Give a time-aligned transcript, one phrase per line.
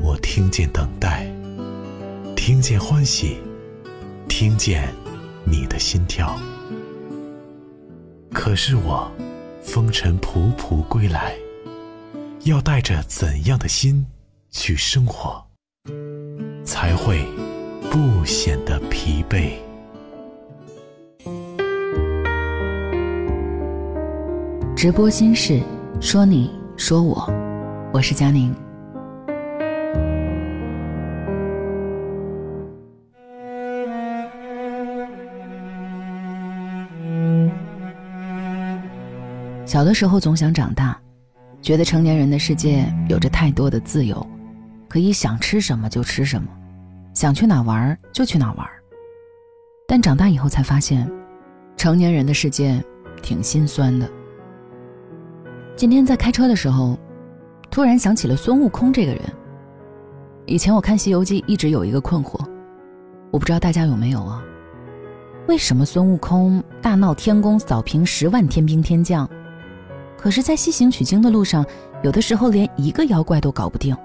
[0.00, 1.26] 我听见等待，
[2.36, 3.38] 听见欢喜，
[4.28, 4.88] 听见
[5.44, 6.38] 你的心跳。
[8.32, 9.10] 可是我
[9.62, 11.34] 风尘仆仆归来，
[12.44, 14.06] 要带着怎样的心
[14.50, 15.44] 去生活，
[16.64, 17.24] 才会
[17.90, 19.52] 不显得疲惫？
[24.76, 25.60] 直播心事，
[26.00, 27.28] 说你说我，
[27.92, 28.54] 我是佳宁。
[39.68, 40.98] 小的时候总想长大，
[41.60, 44.26] 觉得成年人的世界有着太多的自由，
[44.88, 46.48] 可以想吃什么就吃什么，
[47.12, 48.66] 想去哪玩就去哪玩。
[49.86, 51.06] 但长大以后才发现，
[51.76, 52.82] 成年人的世界
[53.22, 54.08] 挺心酸的。
[55.76, 56.98] 今天在开车的时候，
[57.70, 59.22] 突然想起了孙悟空这个人。
[60.46, 62.42] 以前我看《西游记》一直有一个困惑，
[63.30, 64.42] 我不知道大家有没有啊？
[65.46, 69.28] 为什么孙悟空大闹天宫，扫平十万天兵天将？
[70.18, 71.64] 可是，在西行取经的路上，
[72.02, 73.96] 有的时候连一个妖怪都搞不定。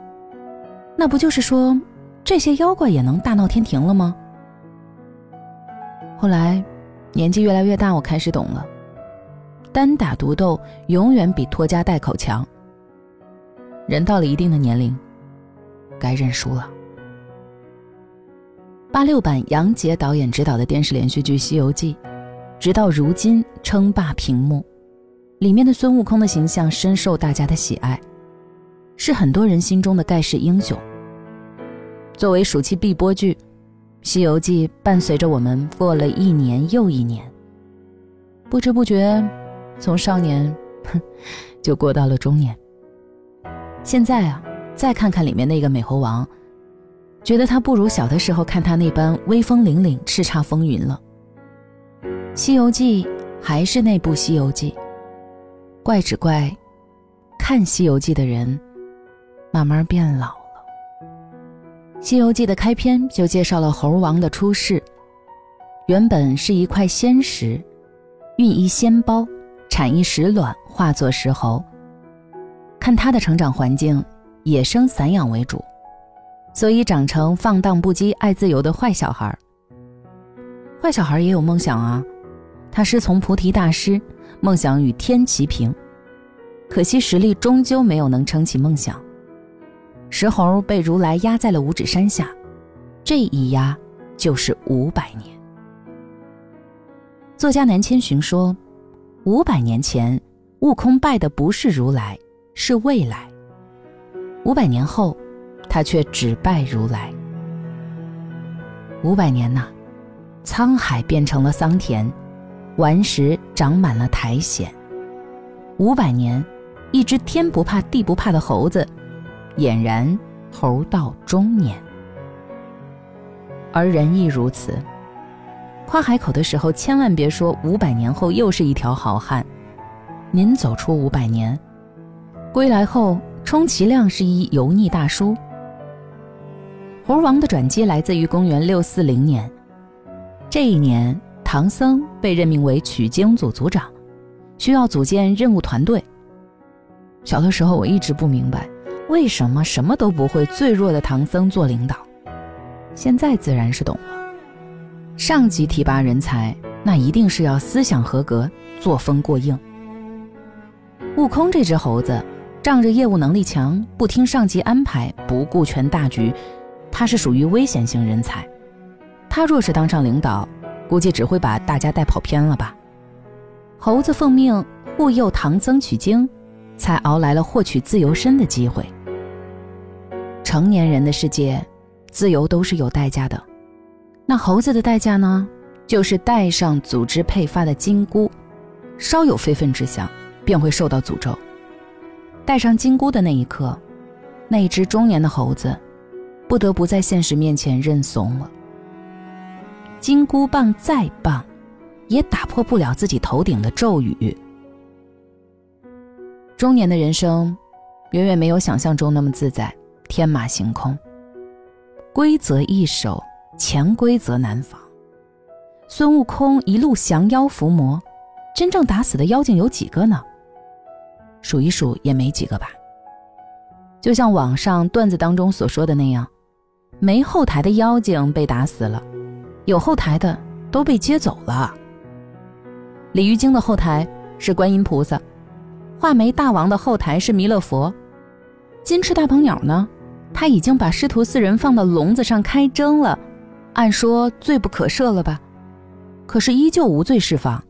[0.95, 1.75] 那不就是说，
[2.23, 4.15] 这些妖怪也能大闹天庭了吗？
[6.15, 6.63] 后来，
[7.13, 8.63] 年纪越来越大，我开始懂了，
[9.71, 12.45] 单打独斗永远比拖家带口强。
[13.87, 14.95] 人到了一定的年龄，
[15.99, 16.69] 该认输了。
[18.91, 21.95] 八六版杨洁导演执导的电视连续剧《西游记》，
[22.59, 24.63] 直到如今称霸屏幕。
[25.43, 27.99] 里面的孙悟空的形象深受大家的喜爱，
[28.95, 30.77] 是很多人心中的盖世英雄。
[32.15, 33.33] 作为暑期必播剧，
[34.03, 37.29] 《西游记》伴随着我们过了一年又一年，
[38.49, 39.21] 不知不觉，
[39.77, 40.45] 从少年，
[40.85, 41.01] 哼
[41.61, 42.57] 就过到了中年。
[43.83, 44.41] 现在啊，
[44.73, 46.25] 再看看里面那个美猴王，
[47.21, 50.97] 觉得他不如小的时候看他那般威风凛凛、叱咤风云了。
[52.33, 53.03] 《西游记》
[53.41, 54.73] 还是那部《西游记》。
[55.83, 56.49] 怪只怪，
[57.37, 58.57] 看《西游记》的人
[59.51, 60.63] 慢慢变老了。
[62.01, 64.81] 《西游记》的开篇就介绍了猴王的出世，
[65.87, 67.61] 原本是一块仙石，
[68.37, 69.27] 孕一仙胞，
[69.69, 71.61] 产一石卵，化作石猴。
[72.79, 74.01] 看他的成长环境，
[74.43, 75.61] 野生散养为主，
[76.53, 79.37] 所以长成放荡不羁、爱自由的坏小孩。
[80.81, 82.01] 坏小孩也有梦想啊，
[82.71, 84.01] 他师从菩提大师。
[84.43, 85.73] 梦想与天齐平，
[86.69, 89.01] 可惜实力终究没有能撑起梦想。
[90.09, 92.27] 石猴被如来压在了五指山下，
[93.05, 93.75] 这一压
[94.17, 95.33] 就是五百年。
[97.37, 98.53] 作家南千寻说，
[99.23, 100.19] 五百年前，
[100.59, 102.19] 悟空拜的不是如来，
[102.53, 103.29] 是未来；
[104.43, 105.15] 五百年后，
[105.69, 107.13] 他却只拜如来。
[109.05, 109.69] 五百年呐，
[110.43, 112.11] 沧海变成了桑田。
[112.77, 114.67] 顽石长满了苔藓。
[115.77, 116.43] 五百年，
[116.91, 118.87] 一只天不怕地不怕的猴子，
[119.57, 120.17] 俨然
[120.51, 121.75] 猴到中年。
[123.71, 124.77] 而人亦如此。
[125.85, 129.45] 夸海口的时候，千万别说五百年后又是一条好汉。
[130.31, 131.59] 您走出五百年，
[132.51, 135.35] 归来后，充其量是一油腻大叔。
[137.05, 139.49] 猴王的转机来自于公元六四零年，
[140.49, 141.19] 这一年。
[141.53, 143.87] 唐僧被任命为取经组组长，
[144.57, 146.03] 需要组建任务团队。
[147.23, 148.67] 小的时候，我一直不明白，
[149.07, 151.95] 为什么什么都不会、最弱的唐僧做领导。
[152.95, 154.33] 现在自然是懂了。
[155.15, 159.55] 上级提拔人才，那一定是要思想合格、作风过硬。
[161.17, 162.19] 悟空这只猴子，
[162.63, 166.33] 仗着业务能力强，不听上级安排，不顾全大局，
[166.91, 168.43] 他是属于危险型人才。
[169.29, 170.49] 他若是当上领导，
[170.93, 172.75] 估计只会把大家带跑偏了吧。
[173.79, 174.63] 猴子奉命
[174.95, 176.29] 护佑唐僧取经，
[176.77, 178.85] 才熬来了获取自由身的机会。
[180.43, 181.59] 成年人的世界，
[182.11, 183.41] 自由都是有代价的。
[184.27, 185.47] 那猴子的代价呢？
[185.87, 188.29] 就是带上组织配发的金箍，
[188.99, 190.07] 稍有非分之想，
[190.45, 191.35] 便会受到诅咒。
[192.45, 193.75] 带上金箍的那一刻，
[194.47, 195.75] 那一只中年的猴子，
[196.47, 198.47] 不得不在现实面前认怂了。
[200.03, 201.41] 金箍棒再棒，
[202.09, 204.37] 也打破不了自己头顶的咒语。
[206.57, 207.55] 中年的人生，
[208.11, 209.73] 远远没有想象中那么自在，
[210.09, 210.99] 天马行空。
[212.13, 213.23] 规则易守，
[213.57, 214.77] 潜规则难防。
[215.87, 217.97] 孙悟空一路降妖伏魔，
[218.53, 220.21] 真正打死的妖精有几个呢？
[221.41, 222.67] 数一数也没几个吧。
[224.01, 226.27] 就像网上段子当中所说的那样，
[226.99, 229.01] 没后台的妖精被打死了，
[229.65, 230.37] 有后台的
[230.71, 231.73] 都被接走了。
[233.11, 234.07] 鲤鱼精的后台
[234.37, 235.19] 是观音菩萨，
[235.99, 237.93] 画眉大王的后台是弥勒佛，
[238.83, 239.87] 金翅大鹏鸟呢，
[240.33, 243.17] 他已经把师徒四人放到笼子上开蒸了，
[243.73, 245.39] 按说罪不可赦了吧？
[246.25, 247.63] 可是依旧无罪释放，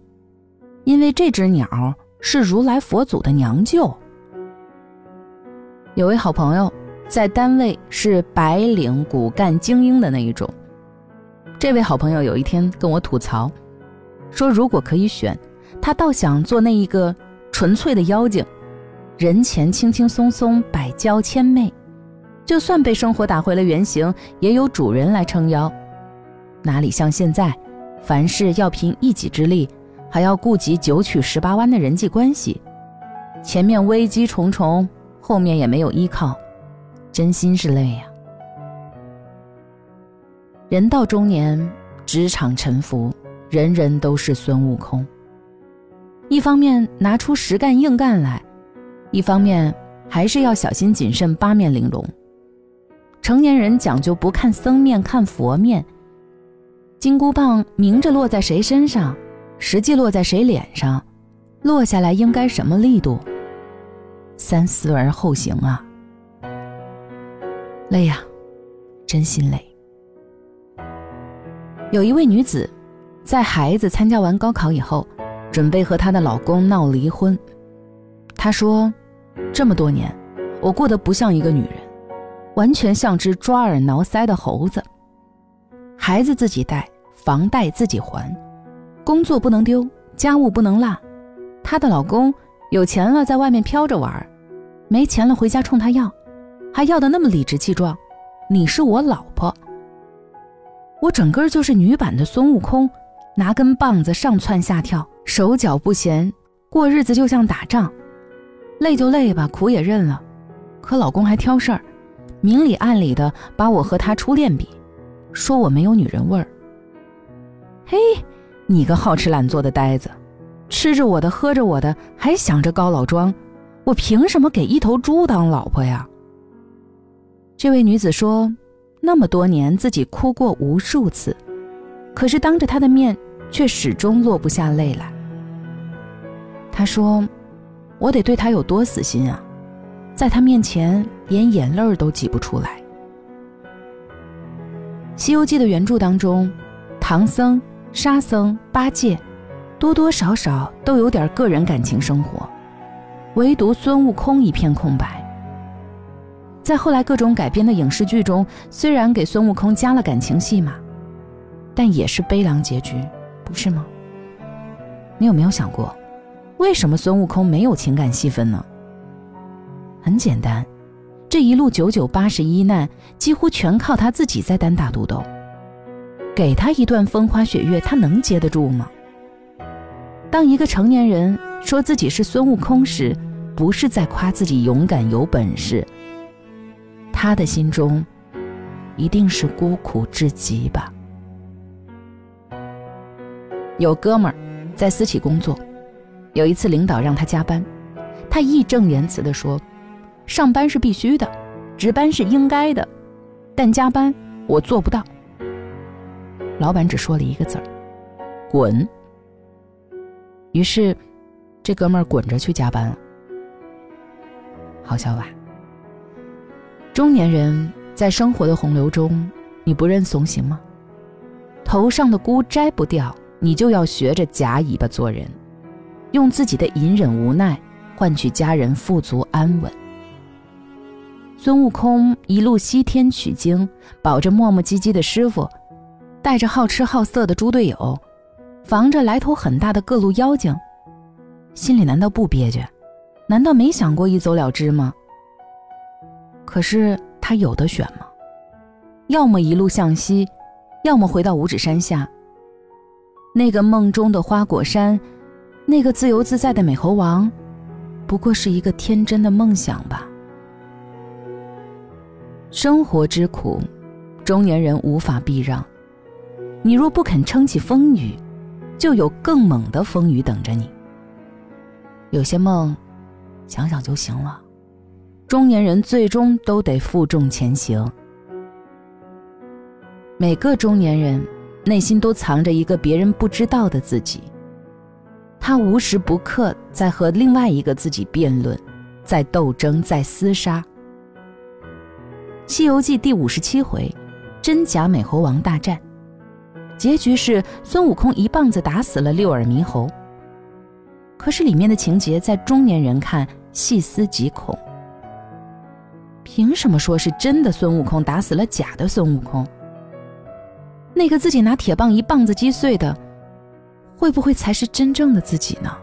[0.83, 1.67] 因为这只鸟。
[2.25, 3.93] 是如来佛祖的娘舅。
[5.95, 6.71] 有位好朋友
[7.05, 10.49] 在单位是白领骨干精英的那一种。
[11.63, 13.49] 这位好朋友有一天跟我吐槽，
[14.31, 15.39] 说如果可以选，
[15.81, 17.15] 他倒想做那一个
[17.53, 18.45] 纯粹的妖精，
[19.17, 21.73] 人前轻轻松松，百娇千媚，
[22.45, 25.71] 就算被生活打回了原形，也有主人来撑腰。
[26.63, 27.57] 哪里像现在，
[28.01, 29.69] 凡事要凭一己之力。
[30.09, 32.59] 还要顾及九曲十八弯的人际关系，
[33.41, 34.85] 前面危机重重，
[35.21, 36.35] 后面也没有依靠，
[37.09, 38.03] 真心是累呀。
[40.73, 41.71] 人到中年，
[42.03, 43.13] 职场沉浮，
[43.47, 45.05] 人人都是孙悟空。
[46.29, 48.41] 一方面拿出实干硬干来，
[49.11, 49.71] 一方面
[50.09, 52.03] 还是要小心谨慎，八面玲珑。
[53.21, 55.85] 成年人讲究不看僧面看佛面，
[56.97, 59.15] 金箍棒明着落在谁身上？
[59.59, 60.99] 实际落在谁脸上，
[61.61, 63.19] 落下来应该什么力度？
[64.37, 65.85] 三思而后行啊！
[67.89, 68.17] 累呀，
[69.05, 69.69] 真心累。
[71.93, 72.67] 有一位女子，
[73.23, 75.07] 在孩子参加完高考以后，
[75.51, 77.37] 准备和她的老公闹离婚。
[78.35, 78.91] 她说
[79.53, 80.11] ：“这么多年，
[80.59, 81.73] 我过得不像一个女人，
[82.55, 84.83] 完全像只抓耳挠腮的猴子。
[85.95, 88.35] 孩子自己带，房贷自己还。”
[89.05, 90.97] 工作不能丢，家务不能落。
[91.61, 92.33] 她的老公
[92.71, 94.11] 有钱了，在外面飘着玩；
[94.87, 96.11] 没钱了，回家冲她要，
[96.73, 97.95] 还要的那么理直气壮。
[98.49, 99.55] 你是我老婆，
[101.03, 102.89] 我整个就是女版的孙悟空，
[103.35, 106.31] 拿根棒子上蹿下跳，手脚不闲，
[106.69, 107.91] 过日子就像打仗。
[108.79, 110.21] 累就累吧，苦也认了。
[110.79, 111.81] 可老公还挑事儿，
[112.39, 114.69] 明里暗里的把我和他初恋比，
[115.33, 116.47] 说我没有女人味儿。
[117.85, 117.97] 嘿。
[118.65, 120.09] 你个好吃懒做的呆子，
[120.69, 123.31] 吃着我的，喝着我的，还想着高老庄，
[123.83, 126.07] 我凭什么给一头猪当老婆呀？
[127.57, 128.49] 这位女子说，
[129.05, 131.35] 那么多年自己哭过无数次，
[132.15, 133.17] 可是当着他的面
[133.51, 135.11] 却始终落不下泪来。
[136.71, 137.27] 他说，
[137.99, 139.43] 我得对他有多死心啊，
[140.15, 142.69] 在他面前连眼泪儿都挤不出来。
[145.17, 146.49] 《西游记》的原著当中，
[146.99, 147.61] 唐僧。
[147.91, 149.15] 沙僧、八戒，
[149.77, 152.49] 多多少少都有点个人感情生活，
[153.35, 155.22] 唯独孙悟空一片空白。
[156.63, 160.73] 在后来各种改编的影视剧中，虽然给孙悟空加了感情戏码，
[161.75, 162.95] 但也是悲凉结局，
[163.43, 163.85] 不是吗？
[165.17, 165.93] 你有没有想过，
[166.57, 168.63] 为什么孙悟空没有情感戏份呢？
[170.01, 170.65] 很简单，
[171.27, 172.87] 这一路九九八十一难，
[173.17, 175.21] 几乎全靠他自己在单打独斗。
[176.33, 178.89] 给他一段风花雪月，他能接得住吗？
[180.31, 183.15] 当一个成年人说自己是孙悟空时，
[183.55, 185.85] 不是在夸自己勇敢有本事，
[187.23, 188.05] 他的心中
[188.97, 190.91] 一定是孤苦至极吧。
[193.77, 194.35] 有哥们儿
[194.75, 195.57] 在私企工作，
[196.33, 197.63] 有一次领导让他加班，
[198.29, 199.57] 他义正言辞地说
[200.27, 201.25] ：“上班是必须的，
[201.77, 202.85] 值班是应该的，
[203.55, 204.13] 但加班
[204.45, 205.01] 我做不到。”
[206.59, 207.63] 老板只说了一个字儿
[208.51, 208.85] ：“滚。”
[210.51, 210.93] 于是，
[211.63, 212.97] 这哥们儿滚着去加班了。
[214.83, 215.25] 好笑吧？
[216.93, 219.27] 中年人在生活的洪流中，
[219.63, 220.59] 你不认怂行吗？
[221.65, 225.27] 头上的箍摘不掉，你就要学着夹尾巴做人，
[226.11, 227.59] 用自己的隐忍无奈
[227.95, 229.71] 换取家人富足安稳。
[231.35, 233.67] 孙悟空一路西天取经，
[234.03, 235.49] 保着磨磨唧唧的师傅。
[236.21, 237.99] 带着好吃好色的猪队友，
[238.63, 240.55] 防着来头很大的各路妖精，
[241.55, 242.63] 心里难道不憋屈？
[243.27, 244.93] 难道没想过一走了之吗？
[246.53, 248.05] 可是他有的选吗？
[249.07, 250.27] 要么一路向西，
[250.83, 252.07] 要么回到五指山下。
[253.33, 254.99] 那个梦中的花果山，
[255.65, 257.27] 那个自由自在的美猴王，
[258.05, 260.07] 不过是一个天真的梦想吧。
[262.51, 263.59] 生活之苦，
[264.23, 265.65] 中年人无法避让。
[266.61, 268.15] 你若不肯撑起风雨，
[268.77, 270.69] 就有更猛的风雨等着你。
[272.11, 272.77] 有些梦，
[273.47, 274.42] 想想就行了。
[275.33, 277.83] 中年人最终都得负重前行。
[280.15, 281.25] 每个中年人
[281.65, 284.21] 内心都藏着一个别人不知道的自己，
[285.39, 288.55] 他无时不刻在和另外一个自己辩论，
[289.03, 290.63] 在斗争，在厮杀。
[292.45, 293.91] 《西游记》第五十七回，
[294.39, 295.81] 真假美猴王大战，
[296.77, 299.89] 结局是孙悟空一棒子打死了六耳猕猴。
[301.17, 304.55] 可是里面的情节，在中年人看，细思极恐。
[306.23, 309.45] 凭什么说是真的孙悟空打死了假的孙悟空？
[310.93, 312.95] 那个自己拿铁棒一棒子击碎的，
[313.97, 315.75] 会不会才是真正的自己呢？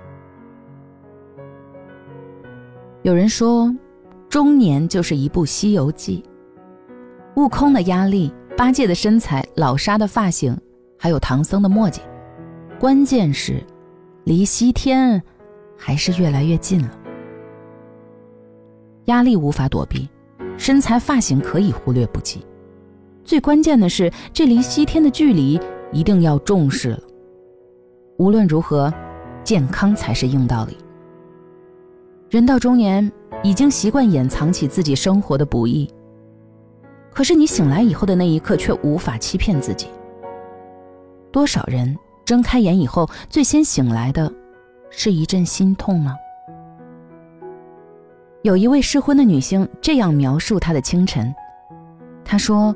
[3.03, 3.75] 有人说，
[4.29, 6.23] 中年就是一部《西游记》。
[7.41, 10.57] 悟空的压力，八戒的身材，老沙的发型，
[10.99, 12.01] 还有唐僧的墨迹，
[12.79, 13.63] 关键是，
[14.25, 15.23] 离西天
[15.77, 16.91] 还是越来越近了。
[19.07, 20.09] 压力无法躲避。
[20.61, 22.45] 身材发型可以忽略不计，
[23.25, 25.59] 最关键的是，这离西天的距离
[25.91, 27.01] 一定要重视了。
[28.19, 28.93] 无论如何，
[29.43, 30.77] 健康才是硬道理。
[32.29, 33.11] 人到中年，
[33.43, 35.91] 已经习惯掩藏起自己生活的不易，
[37.11, 39.87] 可是你醒来以后的那一刻，却无法欺骗自己。
[41.33, 44.31] 多少人睁开眼以后，最先醒来的，
[44.91, 46.15] 是一阵心痛呢？
[48.43, 51.35] 有一位适婚的女性这样描述她的清晨
[52.25, 52.75] ：“她说，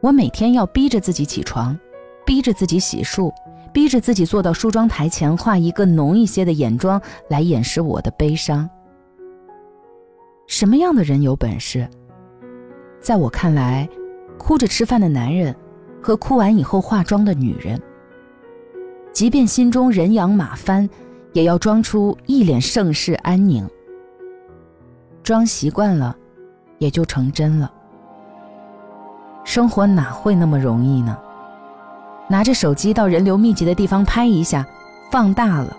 [0.00, 1.78] 我每天要逼着自己起床，
[2.26, 3.32] 逼着自己洗漱，
[3.72, 8.68] 逼着自己坐到梳妆台前画一个浓一些的眼妆来掩饰我的悲伤。
[10.48, 11.88] 什么样的人有本事？
[13.00, 13.88] 在我看来，
[14.36, 15.54] 哭着吃饭的男人
[16.02, 17.80] 和哭完以后化妆的女人，
[19.12, 20.90] 即便心中人仰马翻，
[21.34, 23.64] 也要装出一脸盛世安宁。”
[25.28, 26.16] 装习惯了，
[26.78, 27.70] 也就成真了。
[29.44, 31.18] 生活哪会那么容易呢？
[32.30, 34.64] 拿着手机到人流密集的地方拍一下，
[35.10, 35.76] 放大了，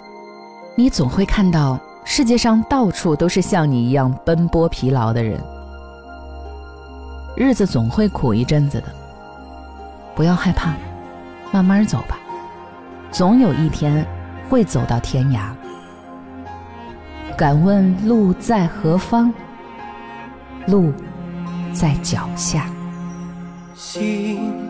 [0.76, 5.42] 你总会看到世界上到处都是像你一样奔波疲劳的人。
[7.36, 8.94] 日子总会苦一阵子的，
[10.14, 10.76] 不要害怕，
[11.52, 12.20] 慢慢走吧，
[13.10, 14.06] 总有一天
[14.48, 15.50] 会走到天涯。
[17.40, 19.32] 敢问路在何方？
[20.68, 20.92] 路
[21.72, 22.70] 在脚下。
[23.74, 24.69] 心